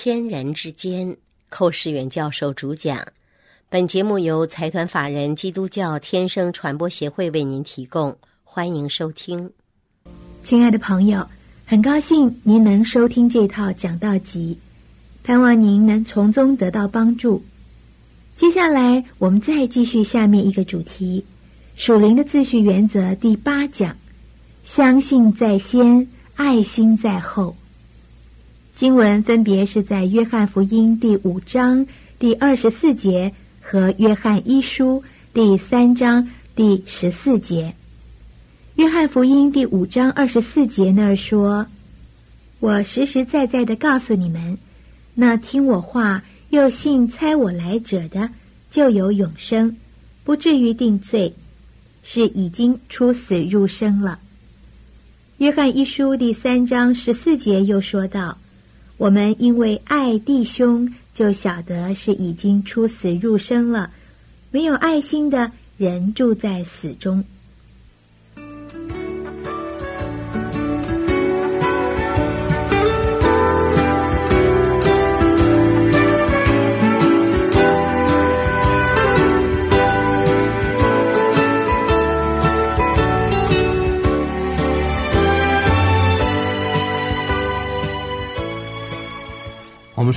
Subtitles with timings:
[0.00, 1.16] 天人之间，
[1.48, 3.04] 寇世远教授主讲。
[3.68, 9.50] 本节目由财团法人基督教天生传播协会为您提供，欢迎收听。
[10.44, 11.26] 亲爱的朋友，
[11.66, 14.56] 很高兴您能收听这套讲道集，
[15.24, 17.42] 盼望您能从中得到帮助。
[18.36, 21.24] 接下来，我们再继续下面一个主题：
[21.74, 23.96] 属灵的秩序原则第八讲，
[24.62, 26.06] 相信在先，
[26.36, 27.56] 爱心在后。
[28.78, 31.84] 经文分别是在约翰福音第五章
[32.16, 35.02] 第二十四节和约翰一书
[35.34, 37.74] 第三章第十四节。
[38.76, 41.66] 约翰福音第五章二十四节那儿说
[42.60, 44.56] ：“我实实在在的告诉你们，
[45.12, 48.30] 那听我话又信猜我来者的，
[48.70, 49.76] 就有永生，
[50.22, 51.34] 不至于定罪，
[52.04, 54.20] 是已经出死入生了。”
[55.38, 58.38] 约翰一书第三章十四节又说道。
[58.98, 63.90] 我们因为爱弟兄，就晓得是已经出死入生了。
[64.50, 67.24] 没有爱心的人住在死中。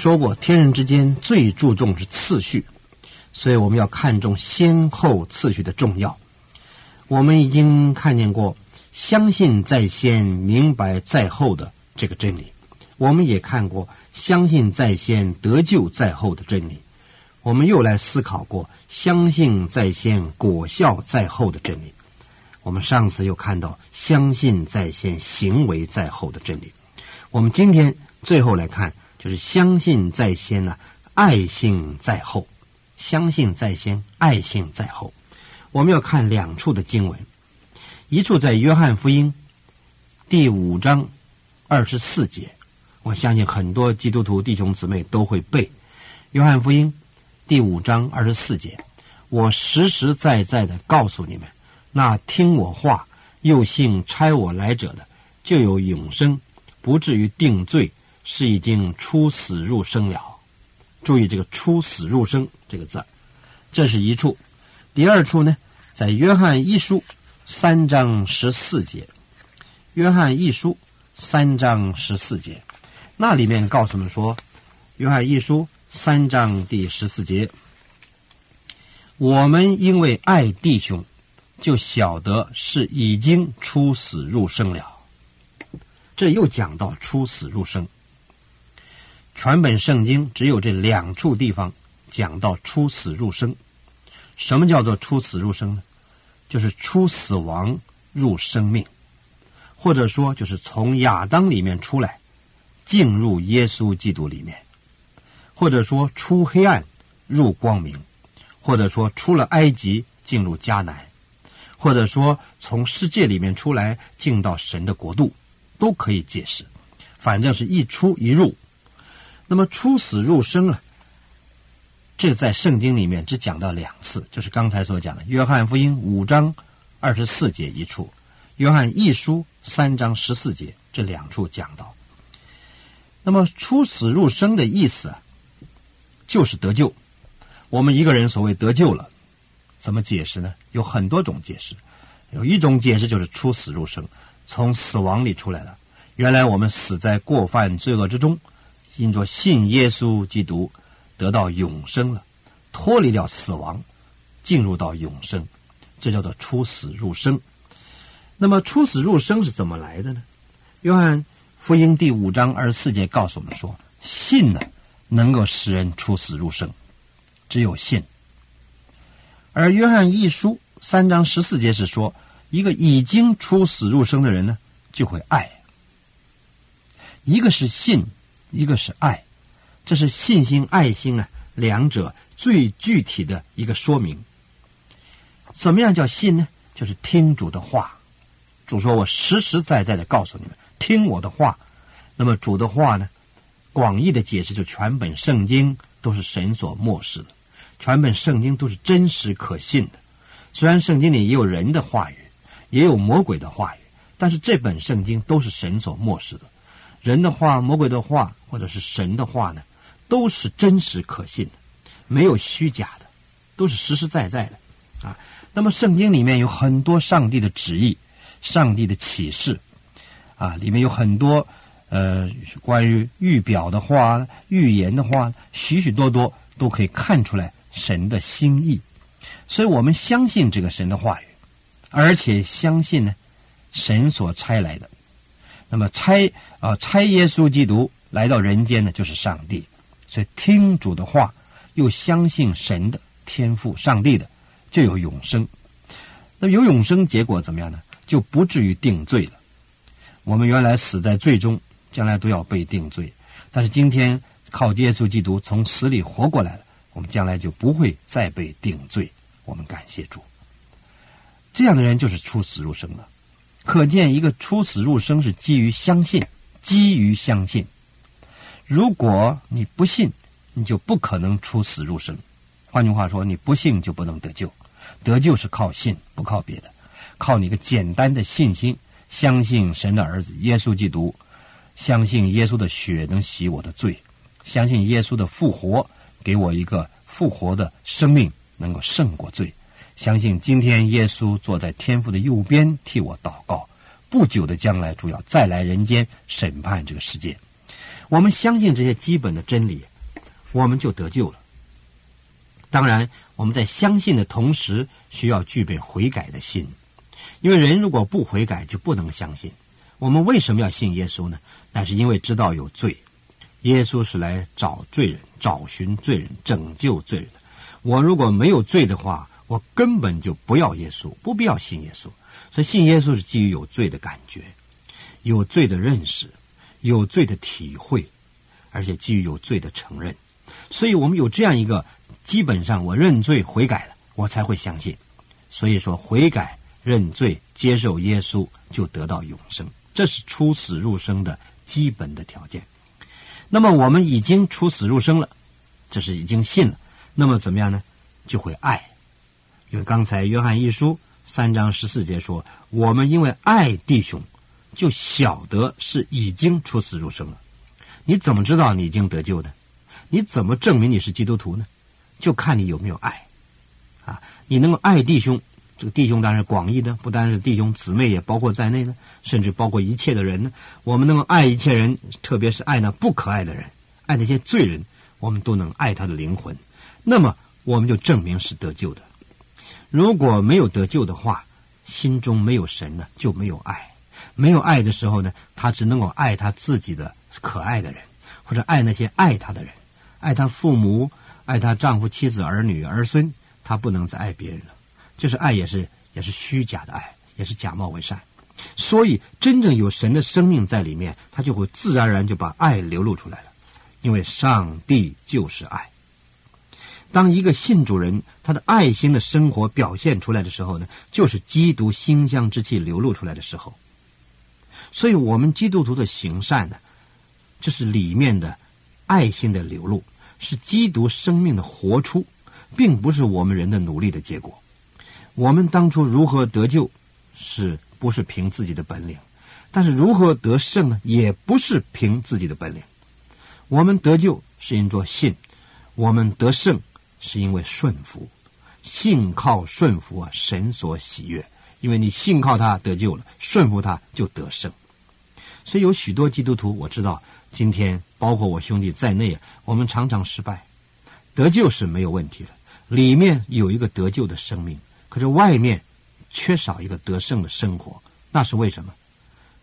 [0.01, 2.65] 说过，天人之间最注重是次序，
[3.31, 6.17] 所以我们要看重先后次序的重要。
[7.07, 8.57] 我们已经看见过
[8.91, 12.47] “相信在先，明白在后”的这个真理，
[12.97, 16.79] 我们也看过“相信在先，得救在后”的真理。
[17.43, 21.93] 我们又来思考过“相信在先，果效在后”的真理。
[22.63, 26.73] 我们上次又看到“相信在先，行为在后”的真理。
[27.29, 28.91] 我们今天最后来看。
[29.21, 30.75] 就是相信在先呢，
[31.13, 32.47] 爱信在后。
[32.97, 35.13] 相信在先，爱信在后。
[35.71, 37.19] 我们要看两处的经文，
[38.09, 39.31] 一处在约翰福音
[40.27, 41.07] 第五章
[41.67, 42.49] 二十四节。
[43.03, 45.69] 我相信很多基督徒弟兄姊妹都会背
[46.31, 46.91] 约翰福音
[47.47, 48.83] 第五章二十四节。
[49.29, 51.47] 我实实在在的告诉你们，
[51.91, 53.07] 那听我话
[53.41, 55.07] 又信差我来者的，
[55.43, 56.39] 就有永生，
[56.81, 57.91] 不至于定罪。
[58.23, 60.21] 是已经出死入生了，
[61.03, 63.03] 注意这个“出死入生”这个字，
[63.71, 64.37] 这是一处。
[64.93, 65.57] 第二处呢，
[65.95, 67.03] 在约翰一书
[67.45, 69.07] 三章十四节，
[69.93, 70.77] 约翰一书
[71.15, 72.61] 三章十四节，
[73.17, 74.35] 那里面告诉我们说，
[74.97, 77.49] 约翰一书三章第十四节，
[79.17, 81.03] 我们因为爱弟兄，
[81.59, 84.85] 就晓得是已经出死入生了。
[86.15, 87.87] 这又讲到出死入生。
[89.35, 91.71] 全本圣经只有这两处地方
[92.09, 93.55] 讲到出死入生。
[94.37, 95.83] 什么叫做出死入生呢？
[96.49, 97.79] 就是出死亡
[98.11, 98.85] 入生命，
[99.75, 102.19] 或者说就是从亚当里面出来，
[102.85, 104.57] 进入耶稣基督里面，
[105.53, 106.83] 或者说出黑暗
[107.27, 107.97] 入光明，
[108.59, 111.07] 或者说出了埃及进入迦南，
[111.77, 115.31] 或者说从世界里面出来进到神的国度，
[115.79, 116.65] 都可以解释。
[117.17, 118.53] 反正是一出一入。
[119.51, 120.81] 那么出死入生啊，
[122.17, 126.55] 这在圣经里面只讲到两次，就是刚才所讲的《约翰福音》五章
[127.01, 128.05] 二十四节一处，
[128.55, 129.39] 《约翰一书》
[129.69, 131.93] 三章十四节这两处讲到。
[133.23, 135.19] 那么出死入生的意思啊，
[136.25, 136.93] 就是得救。
[137.69, 139.09] 我们一个人所谓得救了，
[139.79, 140.53] 怎么解释呢？
[140.71, 141.75] 有很多种解释。
[142.31, 144.07] 有一种解释就是出死入生，
[144.47, 145.77] 从死亡里出来了。
[146.15, 148.39] 原来我们死在过犯罪恶之中。
[148.97, 150.69] 因着信耶稣基督，
[151.17, 152.23] 得到永生了，
[152.73, 153.81] 脱离了死亡，
[154.43, 155.47] 进入到永生，
[155.99, 157.39] 这叫做出死入生。
[158.37, 160.23] 那么出死入生是怎么来的呢？
[160.81, 161.25] 约翰
[161.59, 164.59] 福音第五章二十四节告诉我们说：信呢，
[165.07, 166.69] 能够使人出死入生，
[167.47, 168.03] 只有信。
[169.53, 172.13] 而约翰一书三章十四节是说，
[172.49, 174.57] 一个已经出死入生的人呢，
[174.91, 175.49] 就会爱。
[177.23, 178.05] 一个是信。
[178.51, 179.23] 一个是爱，
[179.85, 184.21] 这是信心、爱心啊，两者最具体的一个说明。
[185.53, 186.47] 怎么样叫信呢？
[186.75, 187.97] 就是听主的话。
[188.67, 191.57] 主说：“我实实在在的告诉你们，听我的话。”
[192.15, 193.09] 那么主的话呢？
[193.73, 197.27] 广义的解释就全本圣经都是神所漠视的，
[197.79, 199.99] 全本圣经都是真实可信的。
[200.53, 202.15] 虽然圣经里也有人的话语，
[202.69, 203.79] 也有魔鬼的话语，
[204.17, 206.41] 但是这本圣经都是神所漠视的。
[207.01, 209.63] 人的话、魔鬼的话，或者是神的话呢，
[210.09, 211.51] 都是真实可信的，
[212.09, 213.05] 没有虚假的，
[213.55, 215.17] 都是实实在在的啊。
[215.53, 217.97] 那么圣经里面有很多上帝的旨意、
[218.41, 219.57] 上帝的启示
[220.35, 221.47] 啊，里面有很多
[221.87, 222.29] 呃
[222.61, 228.81] 关于预表的话、预言的话，许许多多都可以看出来神的心意。
[229.47, 231.25] 所以我们相信这个神的话语，
[231.89, 233.15] 而且相信呢，
[233.71, 234.89] 神所差来的。
[235.69, 239.65] 那么差啊差耶稣基督来到人间呢，就是上帝。
[240.07, 241.33] 所以听主的话，
[241.73, 244.29] 又相信神的天赋，上帝的
[244.69, 245.47] 就有永生。
[246.37, 247.81] 那么有永生，结果怎么样呢？
[248.05, 249.33] 就不至于定罪了。
[250.23, 251.59] 我们原来死在罪中，
[251.91, 253.11] 将来都要被定罪。
[253.51, 256.63] 但是今天靠耶稣基督从死里活过来了，
[256.93, 259.09] 我们将来就不会再被定罪。
[259.45, 260.21] 我们感谢主。
[261.53, 263.07] 这样的人就是出死入生了。
[263.63, 266.25] 可见，一个出死入生是基于相信，
[266.61, 267.65] 基于相信。
[268.73, 270.09] 如果你不信，
[270.53, 272.17] 你就不可能出死入生。
[272.67, 274.49] 换句话说，你不信就不能得救。
[275.03, 276.71] 得救是靠信，不靠别的，
[277.17, 278.73] 靠你个简单的信心，
[279.09, 281.13] 相信神的儿子耶稣基督，
[281.75, 284.01] 相信耶稣的血能洗我的罪，
[284.45, 285.85] 相信耶稣的复活
[286.23, 289.53] 给我一个复活的生命，能够胜过罪。
[289.97, 293.67] 相信今天耶稣坐在天父的右边替我祷告。
[294.09, 297.37] 不久的将来，主要再来人间审判这个世界。
[298.11, 299.85] 我们相信这些基本的真理，
[300.51, 301.39] 我们就得救了。
[302.69, 306.67] 当然，我们在相信的同时，需要具备悔改的心，
[307.39, 309.49] 因为人如果不悔改，就不能相信。
[309.97, 311.39] 我们为什么要信耶稣呢？
[311.71, 312.97] 那是因为知道有罪，
[313.61, 317.39] 耶稣是来找罪人、找寻罪人、拯救罪人的。
[317.81, 322.09] 我如果没有罪的话，我根本就不要耶稣，不必要信耶稣。
[322.51, 324.43] 所以，信耶稣是基于有罪的感觉，
[325.23, 326.29] 有罪的认识。
[326.81, 328.05] 有罪的体会，
[328.71, 330.15] 而且基于有罪的承认，
[330.69, 331.83] 所以我们有这样一个
[332.23, 334.95] 基本上，我认罪悔改了，我才会相信。
[335.49, 342.61] 所以说，悔改、认罪、接受耶稣，就得到永生，这是出死入生的基本的条件。
[343.49, 345.29] 那么，我们已经出死入生了，
[345.89, 346.79] 这是已经信了。
[347.13, 347.83] 那么怎么样呢？
[348.25, 348.81] 就会爱，
[349.71, 354.21] 因为刚才约翰一书三章十四节说，我们因为爱弟兄。
[354.75, 357.37] 就晓得是已经出死入生了。
[358.05, 359.51] 你怎么知道你已经得救的？
[360.09, 361.65] 你怎么证明你是基督徒呢？
[362.19, 363.25] 就看你有没有爱
[364.05, 364.21] 啊！
[364.47, 365.41] 你能够爱弟兄，
[365.77, 370.51] 这个弟兄当然广义的，不单是弟兄姊妹，也包括在内呢，甚至包括一切的人呢。
[370.83, 373.65] 我们能够爱一切人，特别是爱那不可爱的人，
[374.05, 374.83] 爱那些罪人，
[375.19, 376.55] 我们都能爱他的灵魂。
[377.03, 379.01] 那么，我们就证明是得救的。
[379.89, 381.45] 如果没有得救的话，
[381.85, 383.90] 心中没有神呢，就没有爱。
[384.35, 388.01] 没有爱的时候呢，他只能够爱他自己的可爱的人，
[388.43, 389.71] 或者爱那些爱他的人，
[390.19, 391.09] 爱他父母，
[391.45, 393.33] 爱他丈夫、妻子、儿女、儿孙，
[393.63, 394.73] 他不能再爱别人了。
[395.17, 398.19] 就是爱也是也是虚假的爱，也是假冒为善。
[398.75, 403.45] 所以，真正有神的生命在里面，他就会自然而然就把爱流露出来了，
[404.01, 405.89] 因为上帝就是爱。
[407.11, 413.73] 当一个信主人他的爱心的生活表现出来的时候呢，就是基督馨香之气流露出来的时候。
[414.91, 416.77] 所以，我们基督徒的行善呢，
[417.59, 418.57] 这是里面的
[419.07, 420.03] 爱心的流露，
[420.37, 422.25] 是基督生命的活出，
[422.75, 424.61] 并不是我们人的努力的结果。
[425.35, 426.89] 我们当初如何得救，
[427.33, 429.17] 是不是凭自己的本领？
[429.71, 430.99] 但是如何得胜呢？
[431.03, 432.81] 也不是凭自己的本领。
[433.69, 435.33] 我们得救是因做信，
[435.95, 436.77] 我们得胜
[437.21, 438.27] 是因为顺服。
[438.83, 441.45] 信靠顺服啊，神所喜悦，
[441.79, 444.69] 因为你信靠他得救了，顺服他就得胜。
[445.71, 447.23] 所以有许多基督徒，我知道
[447.53, 450.65] 今天包括我兄弟在内，我们常常失败。
[451.33, 452.49] 得救是没有问题的，
[452.89, 455.81] 里面有一个得救的生命，可是外面
[456.29, 458.01] 缺少一个得胜的生活，
[458.31, 458.93] 那是为什么？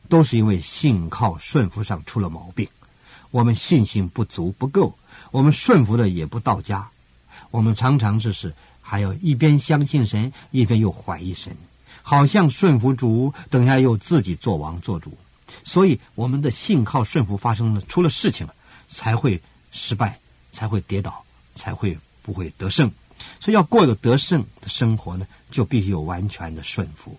[0.09, 2.67] 都是因为信靠顺服上出了毛病。
[3.31, 4.97] 我们信心不足不够，
[5.31, 6.89] 我们顺服的也不到家。
[7.51, 11.55] 我们常常就是还要一边相信神，一边又怀疑神，
[12.01, 15.13] 好像顺服主，等下又自己做王做主。
[15.65, 18.55] 所以，我们的信靠顺服发生了出了事情了，
[18.89, 19.41] 才会
[19.73, 20.19] 失败，
[20.53, 21.25] 才会跌倒，
[21.55, 22.91] 才会不会得胜。
[23.41, 27.19] 所以，要过一个得胜的生活呢，就必须有完全的顺服。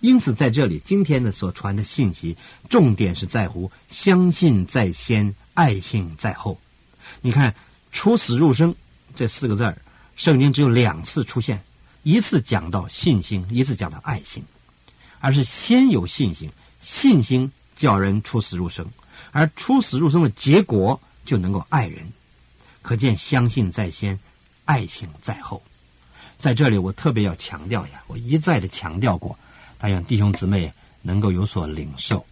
[0.00, 2.36] 因此，在这里，今天的所传的信息，
[2.68, 6.58] 重点是在乎相信在先，爱信在后。
[7.20, 7.54] 你看
[7.92, 8.74] ，“出死入生”
[9.14, 9.78] 这四个字儿，
[10.16, 11.62] 圣经只有两次出现，
[12.02, 14.42] 一次讲到信心，一次讲到爱心，
[15.20, 17.50] 而是先有信心，信心。
[17.76, 18.84] 叫人出死入生，
[19.30, 22.10] 而出死入生的结果就能够爱人，
[22.82, 24.18] 可见相信在先，
[24.64, 25.62] 爱情在后。
[26.38, 29.38] 在这里，我特别要强调呀，我一再的强调过，
[29.78, 32.26] 但愿弟兄姊妹能够有所领受。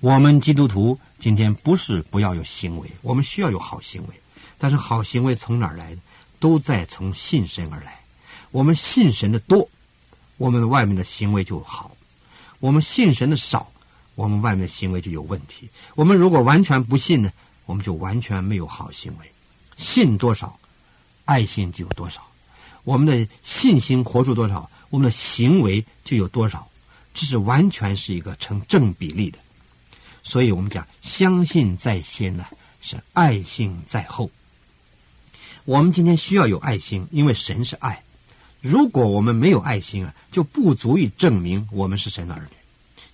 [0.00, 4.20] 我们基督徒今天不是不要有行为，我们需要有好行为，
[4.58, 6.00] 但是好行为从哪儿来的？
[6.38, 7.98] 都在从信神而来。
[8.50, 9.68] 我们信神的多，
[10.36, 11.90] 我们外面的行为就好；
[12.60, 13.72] 我们信神的少，
[14.16, 15.68] 我们外面的行为就有问题。
[15.94, 17.32] 我们如果完全不信呢，
[17.66, 19.30] 我们就完全没有好行为。
[19.76, 20.58] 信多少，
[21.26, 22.20] 爱心就有多少；
[22.82, 26.66] 我们的信心活出多少，我们的行为就有多少。
[27.14, 29.38] 这是完全是一个成正比例的。
[30.22, 32.46] 所以我们讲，相信在先呢，
[32.80, 34.30] 是爱心在后。
[35.64, 38.02] 我们今天需要有爱心，因为神是爱。
[38.60, 42.55] 如果我们没有爱心啊，就不足以证明我们是神的儿女。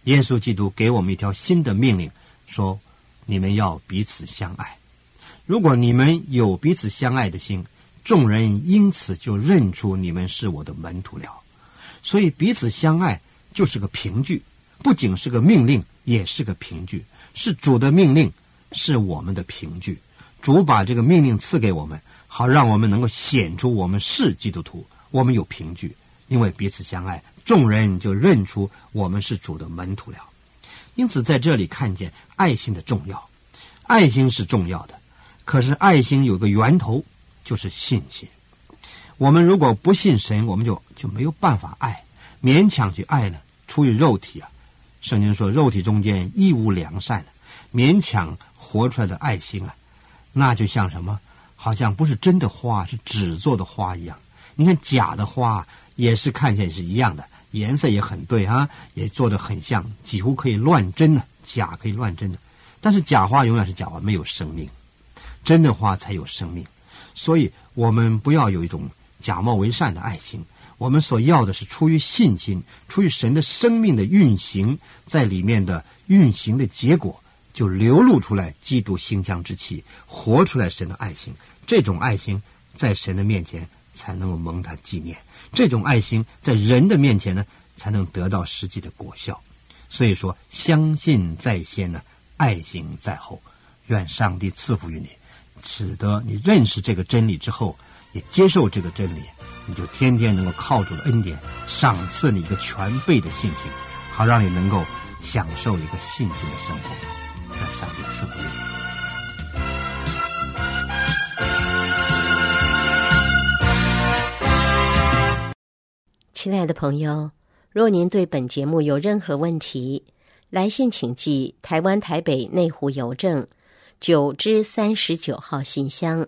[0.05, 2.11] 耶稣基督给我们一条新的命令，
[2.47, 2.79] 说：
[3.25, 4.77] 你们要彼此相爱。
[5.47, 7.65] 如果你们有彼此相爱的心，
[8.05, 11.41] 众人因此就认出你们是我的门徒了。
[12.03, 13.21] 所以彼此相爱
[13.55, 14.43] 就是个凭据，
[14.79, 17.05] 不仅是个命令，也是个凭据。
[17.35, 18.33] 是主的命令，
[18.73, 19.99] 是我们的凭据。
[20.41, 25.95] 主把这个命令赐给我们，好让我们能够显出我们是基督徒，我们有凭据。
[26.29, 30.19] 因为彼此相爱，众人就认出我们是主的门徒了。
[30.95, 33.29] 因此，在这里看见爱心的重要，
[33.85, 34.95] 爱心是重要的。
[35.45, 37.05] 可是，爱心有个源头，
[37.45, 38.29] 就是信心。
[39.17, 42.05] 我们如果不信神，我们就就没有办法爱，
[42.43, 44.49] 勉强去爱呢，出于肉体啊。
[45.01, 47.25] 圣经说，肉体中间一无良善，
[47.75, 49.75] 勉强活出来的爱心啊，
[50.33, 51.19] 那就像什么？
[51.57, 54.19] 好像不是真的花，是纸做的花一样。
[54.55, 62.39] 你看假的花也是看见是一样的，颜色也很对啊，也做的很像，几乎可以乱真的，假可以乱真的。
[62.81, 64.69] 但是假花永远是假花，没有生命。
[65.45, 66.65] 真的花才有生命，
[67.15, 68.89] 所以我们不要有一种
[69.21, 70.41] 假冒为善的爱心。
[70.79, 77.21] 我们所要的是出于信心，出于神的生命的运行，在里面的运行的结果，
[77.53, 81.35] 就流露出来基督馨香之气，活出来神的爱心。
[81.67, 82.41] 这种爱心
[82.77, 85.19] 在神的面前才能够蒙他纪念，
[85.53, 87.45] 这种爱心在人的面前呢，
[87.77, 89.41] 才能得到实际的果效。
[89.89, 92.03] 所以说，相信在先呢，
[92.37, 93.41] 爱心在后。
[93.89, 95.09] 愿上帝赐福于你。
[95.65, 97.77] 使得你认识这个真理之后，
[98.13, 99.21] 也接受这个真理，
[99.67, 103.71] 你就天天能够靠主的恩典赏赐你一个全备的信心，
[104.13, 104.85] 好让你能够
[105.21, 106.91] 享受一个信心的生活。
[107.55, 108.62] 愿上帝赐福你
[116.43, 117.31] 亲爱的朋友，
[117.71, 120.03] 若您对本节目有任何问题，
[120.51, 123.47] 来信请寄台湾台北内湖邮政。
[124.01, 126.27] 九之三十九号信箱，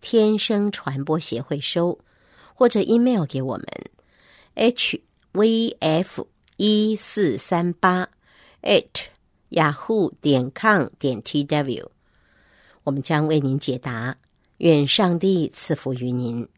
[0.00, 2.00] 天生传播协会收，
[2.54, 3.64] 或者 email 给我们
[4.54, 5.00] ，h
[5.30, 6.26] v f
[6.56, 8.08] 一四三八
[8.62, 9.04] at
[9.50, 11.88] yahoo 点 com 点 t w，
[12.82, 14.16] 我们将为您解答。
[14.56, 16.48] 愿上帝赐福于您。